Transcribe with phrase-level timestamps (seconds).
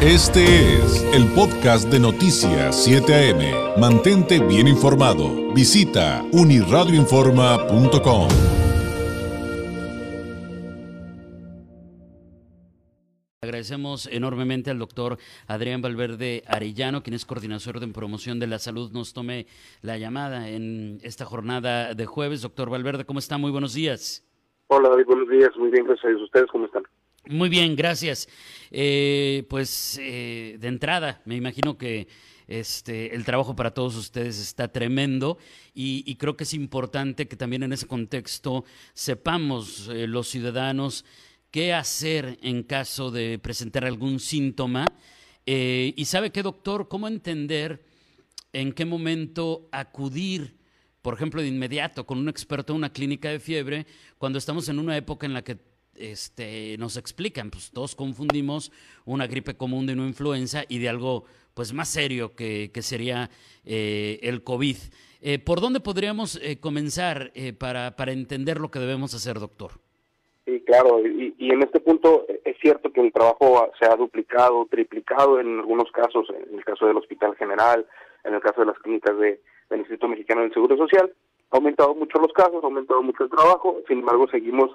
[0.00, 0.44] Este
[0.76, 3.80] es el podcast de Noticias 7 AM.
[3.80, 5.52] Mantente bien informado.
[5.52, 8.28] Visita uniradioinforma.com.
[13.42, 18.92] Agradecemos enormemente al doctor Adrián Valverde Arellano, quien es coordinador de promoción de la salud,
[18.92, 19.48] nos tome
[19.82, 22.42] la llamada en esta jornada de jueves.
[22.42, 23.36] Doctor Valverde, ¿cómo está?
[23.36, 24.24] Muy buenos días.
[24.68, 25.50] Hola David, buenos días.
[25.56, 26.84] Muy bien, gracias a ¿Ustedes cómo están?
[27.28, 28.26] Muy bien, gracias.
[28.70, 32.08] Eh, pues eh, de entrada, me imagino que
[32.46, 35.36] este, el trabajo para todos ustedes está tremendo
[35.74, 41.04] y, creo que es importante que también en ese contexto sepamos eh, los ciudadanos
[41.50, 44.86] qué hacer en caso de presentar algún síntoma.
[45.44, 47.84] y sabe qué, doctor, cómo entender
[48.54, 50.56] en qué momento acudir
[51.02, 53.86] por ejemplo, de inmediato con un experto en una clínica de fiebre,
[54.18, 55.56] cuando estamos en una época en la que
[55.98, 58.72] este, nos explican, pues todos confundimos
[59.04, 61.24] una gripe común de una influenza y de algo
[61.54, 63.30] pues más serio que, sería
[63.64, 64.76] eh, el COVID.
[65.20, 69.72] Eh, ¿Por dónde podríamos eh, comenzar para, para entender lo que debemos hacer, doctor?
[70.48, 75.40] Sí, claro, y, en este punto es cierto que el trabajo se ha duplicado, triplicado
[75.40, 77.84] en algunos casos, en el caso del Hospital General,
[78.24, 81.12] en el caso de las clínicas de, del Instituto Mexicano del Seguro Social.
[81.50, 84.70] Ha aumentado mucho los casos, ha aumentado mucho el trabajo, sin embargo seguimos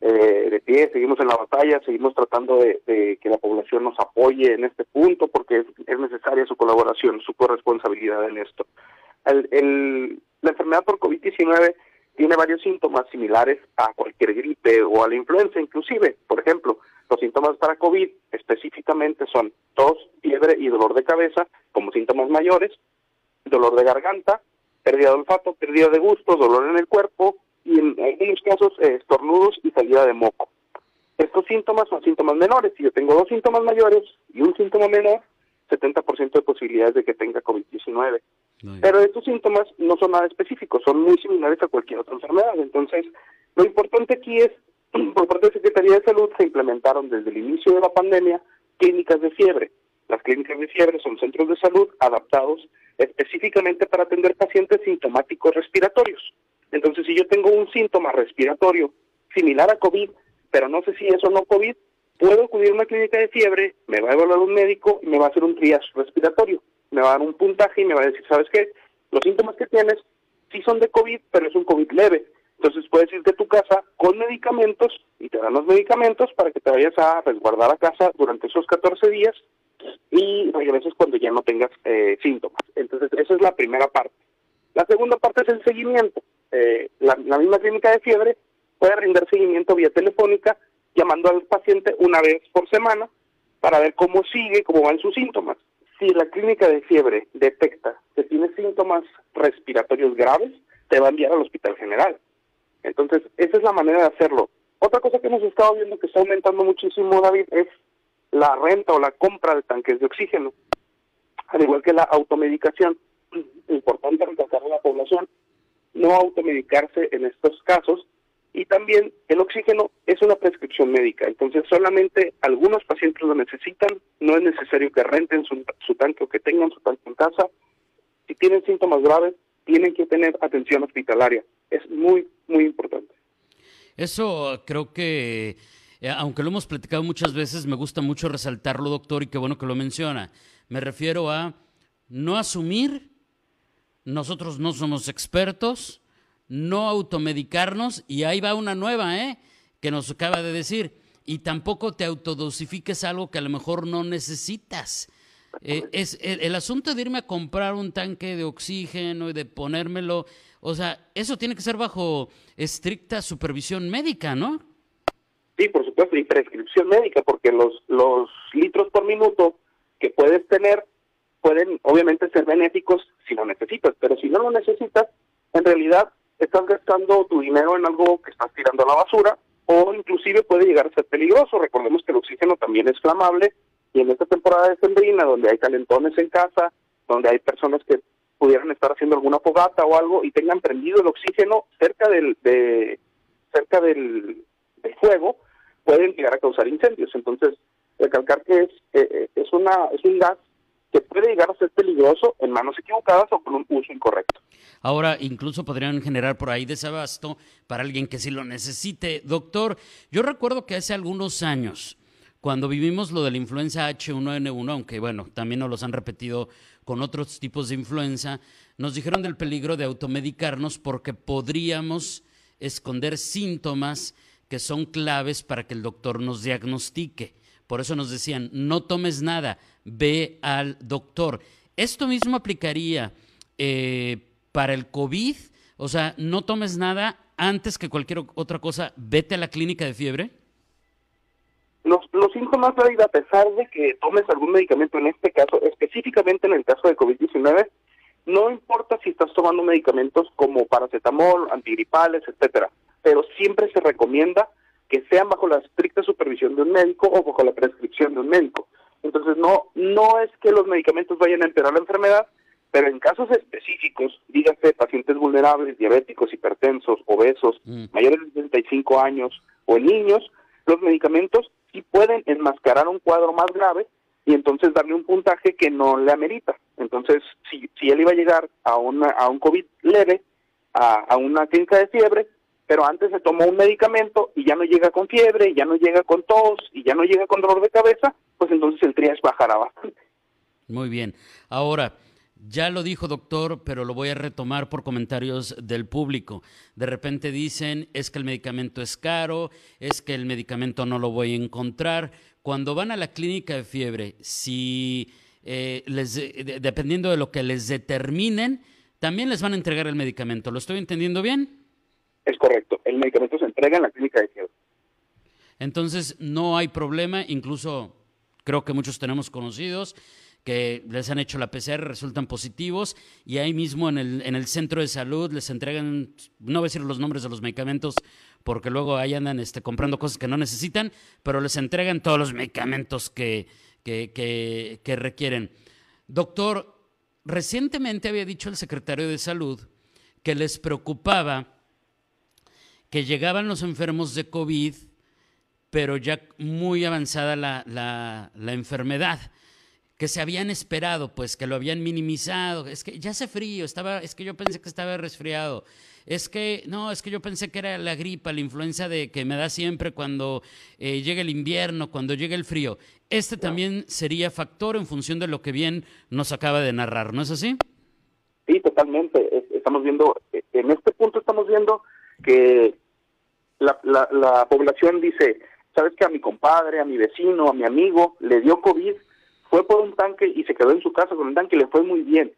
[0.00, 4.52] eh, de pie, seguimos en la batalla, seguimos tratando de, que la población nos apoye
[4.52, 8.66] en este punto porque es, necesaria su colaboración, su corresponsabilidad en esto.
[9.24, 11.74] La enfermedad por COVID-19
[12.14, 16.16] tiene varios síntomas similares a cualquier gripe o a la influenza inclusive.
[16.26, 21.92] Por ejemplo, los síntomas para COVID específicamente son tos, fiebre y dolor de cabeza como
[21.92, 22.72] síntomas mayores,
[23.44, 24.40] dolor de garganta,
[24.82, 27.36] pérdida de olfato, pérdida de gusto, dolor en el cuerpo,
[28.18, 30.48] algunos casos eh, estornudos y salida de moco.
[31.18, 32.72] Estos síntomas son síntomas menores.
[32.76, 35.20] Si yo tengo dos síntomas mayores y un síntoma menor,
[35.70, 38.20] 70% de posibilidades de que tenga COVID-19.
[38.80, 42.54] Pero estos síntomas no son nada específicos, son muy similares a cualquier otra enfermedad.
[42.56, 43.04] Entonces,
[43.54, 44.50] lo importante aquí es,
[45.14, 48.40] por parte de la Secretaría de Salud, se implementaron desde el inicio de la pandemia
[48.78, 49.70] clínicas de fiebre.
[50.08, 52.66] Las clínicas de fiebre son centros de salud adaptados
[52.98, 56.32] específicamente para atender pacientes sintomáticos respiratorios.
[56.76, 58.92] Entonces, si yo tengo un síntoma respiratorio
[59.34, 60.10] similar a COVID,
[60.50, 61.74] pero no sé si es o no COVID,
[62.18, 65.18] puedo acudir a una clínica de fiebre, me va a evaluar un médico y me
[65.18, 66.62] va a hacer un triage respiratorio.
[66.90, 68.72] Me va a dar un puntaje y me va a decir, ¿sabes qué?
[69.10, 69.96] Los síntomas que tienes
[70.52, 72.26] sí son de COVID, pero es un COVID leve.
[72.58, 76.60] Entonces puedes irte a tu casa con medicamentos y te dan los medicamentos para que
[76.60, 79.34] te vayas a resguardar a casa durante esos 14 días
[80.10, 82.60] y regreses cuando ya no tengas eh, síntomas.
[82.74, 84.14] Entonces esa es la primera parte.
[84.74, 86.22] La segunda parte es el seguimiento.
[86.52, 88.36] Eh, la, misma clínica de fiebre
[88.78, 90.56] puede brindar seguimiento vía telefónica
[90.94, 93.08] llamando al paciente una vez por semana
[93.60, 95.56] para ver cómo sigue, cómo van sus síntomas.
[95.98, 99.02] Si la clínica de fiebre detecta que tiene síntomas
[99.34, 100.52] respiratorios graves,
[100.88, 102.16] te va a enviar al hospital general.
[102.82, 104.48] Entonces, esa es la manera de hacerlo.
[104.78, 107.66] Otra cosa que hemos estado viendo que está aumentando muchísimo, David, es
[108.30, 110.52] la renta o la compra de tanques de oxígeno,
[111.48, 112.98] al igual que la automedicación.
[113.68, 115.28] Importante recalcar a la población
[115.96, 118.06] no automedicarse en estos casos
[118.52, 124.36] y también el oxígeno es una prescripción médica, entonces solamente algunos pacientes lo necesitan, no
[124.36, 127.48] es necesario que renten su, tanque o que tengan su tanque en casa.
[128.26, 129.34] Si tienen síntomas graves,
[129.64, 131.44] tienen que tener atención hospitalaria.
[131.70, 133.14] Es muy, muy importante.
[133.94, 135.56] Eso creo que,
[136.00, 139.58] eh, aunque lo hemos platicado muchas veces, me gusta mucho resaltarlo, doctor, y qué bueno
[139.58, 140.32] que lo menciona.
[140.70, 141.54] Me refiero a
[142.08, 143.15] no asumir
[144.06, 146.00] nosotros no somos expertos,
[146.48, 149.38] no automedicarnos, y ahí va una nueva, ¿eh?
[149.80, 150.94] Que nos acaba de decir,
[151.24, 155.12] y tampoco te autodosifiques algo que a lo mejor no necesitas.
[155.60, 160.26] Eh, es el, asunto de irme a comprar un tanque de oxígeno y de ponérmelo,
[160.60, 164.60] o sea, eso tiene que ser bajo estricta supervisión médica, ¿no?
[165.58, 169.58] Sí, por supuesto, y prescripción médica, porque los, los litros por minuto
[169.98, 170.84] que puedes tener
[171.46, 175.06] pueden obviamente ser benéficos si lo necesitas, pero si no lo necesitas,
[175.52, 176.08] en realidad
[176.40, 180.66] estás gastando tu dinero en algo que estás tirando a la basura o inclusive puede
[180.66, 181.60] llegar a ser peligroso.
[181.60, 183.54] Recordemos que el oxígeno también es flamable
[183.92, 186.72] y en esta temporada de sembrina donde hay calentones en casa,
[187.06, 188.00] donde hay personas que
[188.38, 192.98] pudieran estar haciendo alguna fogata o algo y tengan prendido el oxígeno cerca del de,
[193.52, 194.44] cerca del,
[195.00, 195.36] fuego,
[195.84, 197.10] pueden llegar a causar incendios.
[197.14, 197.54] Entonces,
[198.00, 200.38] recalcar que es eh, eh, es una es un gas
[200.92, 204.40] que puede llegar a ser peligroso en manos equivocadas o con un uso incorrecto.
[204.82, 207.36] Ahora, incluso podrían generar por ahí desabasto
[207.66, 209.22] para alguien que sí lo necesite.
[209.24, 209.76] Doctor,
[210.10, 211.98] yo recuerdo que hace algunos años,
[212.40, 216.48] cuando vivimos lo de la influenza H1N1, aunque bueno, también nos los han repetido
[216.84, 218.40] con otros tipos de influenza,
[218.78, 222.22] nos dijeron del peligro de automedicarnos porque podríamos
[222.60, 224.14] esconder síntomas
[224.48, 227.34] que son claves para que el doctor nos diagnostique.
[227.66, 231.40] Por eso nos decían, no tomes nada, ve al doctor.
[231.76, 233.12] Esto mismo aplicaría
[233.58, 234.18] eh,
[234.52, 235.36] para el COVID,
[235.76, 239.94] o sea, no tomes nada antes que cualquier otra cosa, vete a la clínica de
[239.94, 240.30] fiebre.
[241.84, 246.46] Los, los síntomas, David, a pesar de que tomes algún medicamento en este caso, específicamente
[246.46, 247.68] en el caso de COVID-19,
[248.26, 252.70] no importa si estás tomando medicamentos como paracetamol, antigripales, etcétera,
[253.02, 254.48] pero siempre se recomienda
[254.88, 258.28] que sean bajo la estricta supervisión de un médico o bajo la prescripción de un
[258.28, 258.68] médico.
[259.02, 262.26] Entonces no no es que los medicamentos vayan a empeorar la enfermedad,
[262.70, 267.86] pero en casos específicos, dígase pacientes vulnerables, diabéticos, hipertensos, obesos, mm.
[267.92, 270.30] mayores de 65 años o en niños,
[270.66, 273.86] los medicamentos sí pueden enmascarar un cuadro más grave
[274.24, 276.56] y entonces darle un puntaje que no le amerita.
[276.76, 280.22] Entonces, si, si él iba a llegar a, una, a un COVID leve,
[280.74, 282.26] a, a una clínica de fiebre,
[282.66, 286.02] pero antes se tomó un medicamento y ya no llega con fiebre, ya no llega
[286.02, 289.56] con tos y ya no llega con dolor de cabeza, pues entonces el triage bajará
[289.56, 290.00] bastante.
[290.68, 291.14] Muy bien.
[291.48, 291.96] Ahora,
[292.48, 296.42] ya lo dijo doctor, pero lo voy a retomar por comentarios del público.
[296.74, 301.10] De repente dicen, es que el medicamento es caro, es que el medicamento no lo
[301.10, 302.12] voy a encontrar.
[302.42, 305.12] Cuando van a la clínica de fiebre, si
[305.44, 306.14] eh, les,
[306.60, 308.62] dependiendo de lo que les determinen,
[308.98, 310.50] también les van a entregar el medicamento.
[310.50, 311.65] ¿Lo estoy entendiendo bien?
[312.26, 312.80] Es correcto.
[312.84, 314.52] El medicamento se entrega en la clínica de fiebre.
[315.58, 317.24] Entonces, no hay problema.
[317.26, 317.96] Incluso
[318.44, 319.96] creo que muchos tenemos conocidos
[320.44, 324.46] que les han hecho la PCR, resultan positivos y ahí mismo en el, en el
[324.46, 327.96] centro de salud les entregan, no voy a decir los nombres de los medicamentos
[328.44, 330.92] porque luego ahí andan este, comprando cosas que no necesitan,
[331.24, 333.48] pero les entregan todos los medicamentos que,
[333.82, 335.50] que, que requieren.
[336.06, 336.78] Doctor,
[337.24, 339.60] recientemente había dicho el secretario de salud
[340.22, 341.55] que les preocupaba
[342.90, 344.74] que llegaban los enfermos de COVID,
[345.70, 349.30] pero ya muy avanzada la, la, la enfermedad
[349.96, 352.66] que se habían esperado, pues que lo habían minimizado.
[352.66, 355.64] Es que ya hace frío, estaba, es que yo pensé que estaba resfriado.
[356.04, 359.24] Es que, no, es que yo pensé que era la gripa, la influenza de que
[359.24, 360.42] me da siempre cuando
[360.78, 362.78] eh, llega el invierno, cuando llega el frío.
[363.10, 367.22] Este también sería factor en función de lo que bien nos acaba de narrar, ¿no
[367.22, 367.56] es así?
[368.46, 369.46] Sí, totalmente.
[369.50, 370.14] Estamos viendo,
[370.52, 371.82] en este punto estamos viendo
[372.26, 372.74] que
[373.58, 375.40] la, la, la población dice,
[375.74, 378.94] sabes que a mi compadre, a mi vecino, a mi amigo le dio COVID
[379.50, 381.68] fue por un tanque y se quedó en su casa con un tanque y le
[381.68, 382.32] fue muy bien.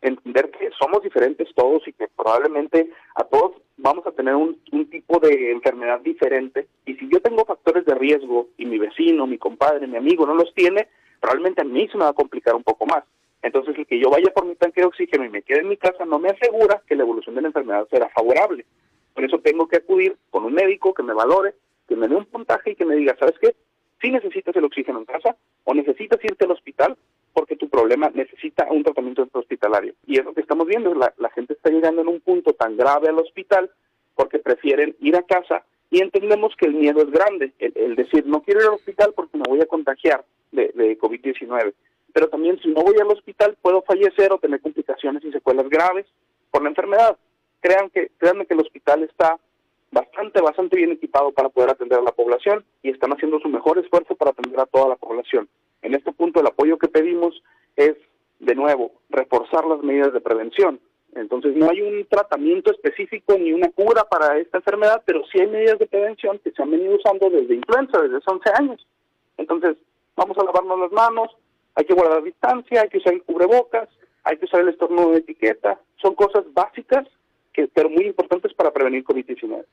[0.00, 4.58] Entender que somos diferentes todos y que probablemente a todos vamos a tener un,
[4.90, 6.66] tipo de enfermedad diferente.
[6.86, 10.34] Y si yo tengo factores de riesgo y mi vecino, mi compadre, mi amigo no
[10.34, 10.88] los tiene,
[11.20, 13.04] probablemente a mí se me va a complicar un poco más.
[13.42, 15.76] Entonces, el que yo vaya por mi tanque de oxígeno y me quede en mi
[15.76, 18.64] casa no me asegura que la evolución de la enfermedad será favorable.
[19.14, 21.54] Por eso tengo que acudir con un médico que me valore,
[21.88, 23.54] que me dé un puntaje y que me diga, ¿sabes qué?
[24.00, 26.96] Si necesitas el oxígeno en casa o necesitas irte al hospital
[27.32, 29.94] porque tu problema necesita un tratamiento hospitalario.
[30.06, 33.08] Y es lo que estamos viendo, la, gente está llegando en un punto tan grave
[33.08, 33.70] al hospital
[34.14, 38.42] porque prefieren ir a casa y entendemos que el miedo es grande, el, decir no
[38.42, 41.72] quiero ir al hospital porque me voy a contagiar de, de COVID-19.
[42.12, 46.06] Pero también si no voy al hospital puedo fallecer o tener complicaciones y secuelas graves
[46.50, 47.16] por la enfermedad.
[47.62, 49.38] Crean que, créanme que el hospital está
[49.92, 53.78] bastante, bastante bien equipado para poder atender a la población y están haciendo su mejor
[53.78, 55.48] esfuerzo para atender a toda la población.
[55.80, 57.40] En este punto el apoyo que pedimos
[57.76, 57.94] es,
[58.40, 60.80] de nuevo, reforzar las medidas de prevención.
[61.14, 65.46] Entonces no hay un tratamiento específico ni una cura para esta enfermedad, pero sí hay
[65.46, 68.86] medidas de prevención que se han venido usando desde influenza, desde hace 11 años.
[69.36, 69.76] Entonces
[70.16, 71.30] vamos a lavarnos las manos,
[71.74, 73.88] hay que guardar distancia, hay que usar el cubrebocas,
[74.24, 75.78] hay que usar el estornudo de etiqueta.
[76.00, 77.06] Son cosas básicas
[77.52, 79.64] que, pero muy importantes para prevenir COVID-19.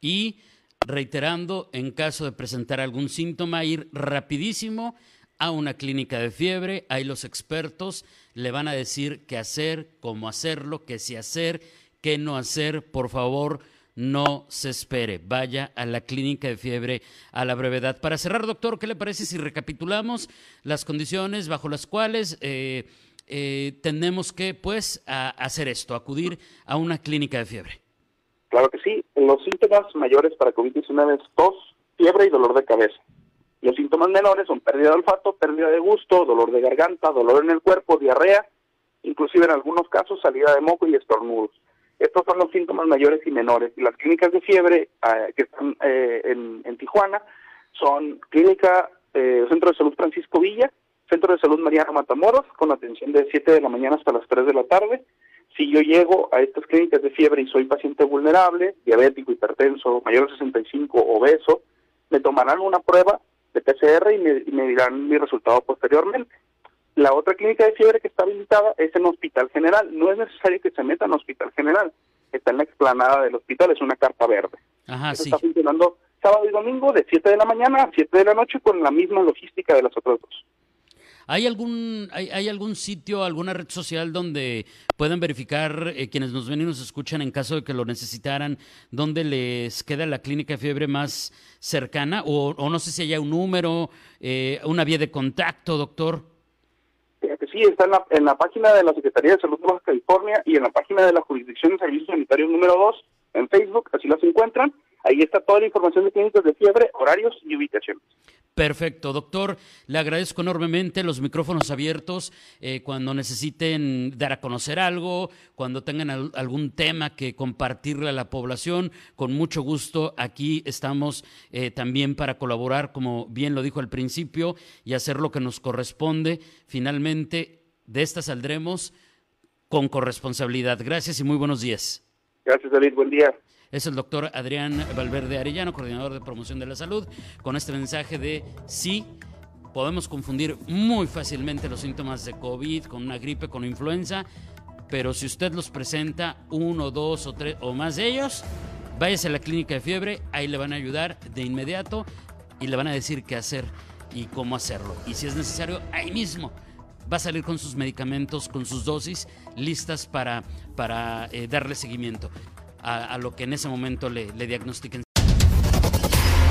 [0.00, 0.40] Y
[0.86, 4.96] reiterando, en caso de presentar algún síntoma, ir rapidísimo
[5.38, 10.28] a una clínica de fiebre, ahí los expertos le van a decir qué hacer, cómo
[10.28, 11.60] hacerlo, qué sí hacer,
[12.00, 13.60] qué no hacer, por favor,
[13.94, 18.00] no se espere, vaya a la clínica de fiebre a la brevedad.
[18.00, 20.30] Para cerrar, doctor, ¿qué le parece si recapitulamos
[20.62, 22.86] las condiciones bajo las cuales eh,
[23.32, 27.80] eh, tenemos que pues hacer esto, acudir a una clínica de fiebre?
[28.48, 29.02] Claro que sí.
[29.16, 31.54] Los síntomas mayores para COVID-19 es tos,
[31.96, 33.00] fiebre y dolor de cabeza.
[33.62, 37.50] Los síntomas menores son pérdida de olfato, pérdida de gusto, dolor de garganta, dolor en
[37.50, 38.46] el cuerpo, diarrea,
[39.04, 41.50] inclusive en algunos casos salida de moco y estornudos.
[41.98, 43.72] Estos son los síntomas mayores y menores.
[43.76, 47.22] Y las clínicas de fiebre eh, que están eh, en, en Tijuana
[47.70, 50.72] son Clínica eh, Centro de Salud Francisco Villa,
[51.12, 54.46] Centro de Salud Mariano Matamoros, con atención de 7 de la mañana hasta las 3
[54.46, 55.02] de la tarde.
[55.54, 60.30] Si yo llego a estas clínicas de fiebre y soy paciente vulnerable, diabético, hipertenso, mayor
[60.30, 61.60] de 65, obeso,
[62.08, 63.20] me tomarán una prueba
[63.52, 66.34] de PCR y me, y me dirán mi resultado posteriormente.
[66.94, 69.86] La otra clínica de fiebre que está habilitada es en Hospital General.
[69.92, 71.92] No es necesario que se meta en Hospital General.
[72.32, 74.56] Está en la explanada del hospital, es una carpa verde.
[74.86, 75.24] Ajá, sí.
[75.24, 78.60] Está funcionando sábado y domingo de 7 de la mañana a 7 de la noche
[78.60, 80.44] con la misma logística de las otras dos.
[81.26, 86.48] ¿Hay algún, hay, hay algún sitio, alguna red social donde puedan verificar eh, quienes nos
[86.48, 88.58] ven y nos escuchan en caso de que lo necesitaran,
[88.90, 92.22] dónde les queda la clínica de fiebre más cercana?
[92.26, 96.32] O, o no sé si haya un número, eh, una vía de contacto, doctor.
[97.52, 100.42] Sí, está en la, en la página de la Secretaría de Salud de Baja California
[100.46, 104.08] y en la página de la Jurisdicción de Servicios Sanitarios número 2 en Facebook, así
[104.08, 104.72] las encuentran.
[105.04, 108.02] Ahí está toda la información de clínicas de fiebre, horarios y ubicaciones.
[108.54, 109.56] Perfecto, doctor.
[109.86, 116.10] Le agradezco enormemente los micrófonos abiertos eh, cuando necesiten dar a conocer algo, cuando tengan
[116.10, 118.92] al- algún tema que compartirle a la población.
[119.16, 124.54] Con mucho gusto, aquí estamos eh, también para colaborar, como bien lo dijo al principio,
[124.84, 126.38] y hacer lo que nos corresponde.
[126.66, 128.92] Finalmente, de esta saldremos
[129.68, 130.78] con corresponsabilidad.
[130.84, 132.04] Gracias y muy buenos días.
[132.44, 132.94] Gracias, David.
[132.94, 133.34] Buen día.
[133.70, 137.06] Es el doctor Adrián Valverde Arellano, coordinador de promoción de la salud,
[137.42, 139.04] con este mensaje de sí,
[139.72, 144.26] podemos confundir muy fácilmente los síntomas de COVID con una gripe, con influenza,
[144.90, 148.44] pero si usted los presenta, uno, dos o tres o más de ellos,
[148.98, 152.04] váyase a la clínica de fiebre, ahí le van a ayudar de inmediato
[152.60, 153.64] y le van a decir qué hacer
[154.14, 154.94] y cómo hacerlo.
[155.06, 156.52] Y si es necesario, ahí mismo
[157.10, 160.42] va a salir con sus medicamentos, con sus dosis listas para,
[160.76, 162.30] para eh, darle seguimiento
[162.82, 165.04] a, lo que en ese momento le, le diagnostiquen.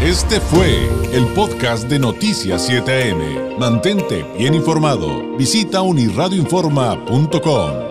[0.01, 3.57] Este fue el podcast de Noticias 7am.
[3.59, 5.35] Mantente bien informado.
[5.37, 7.90] Visita unirradioinforma.com.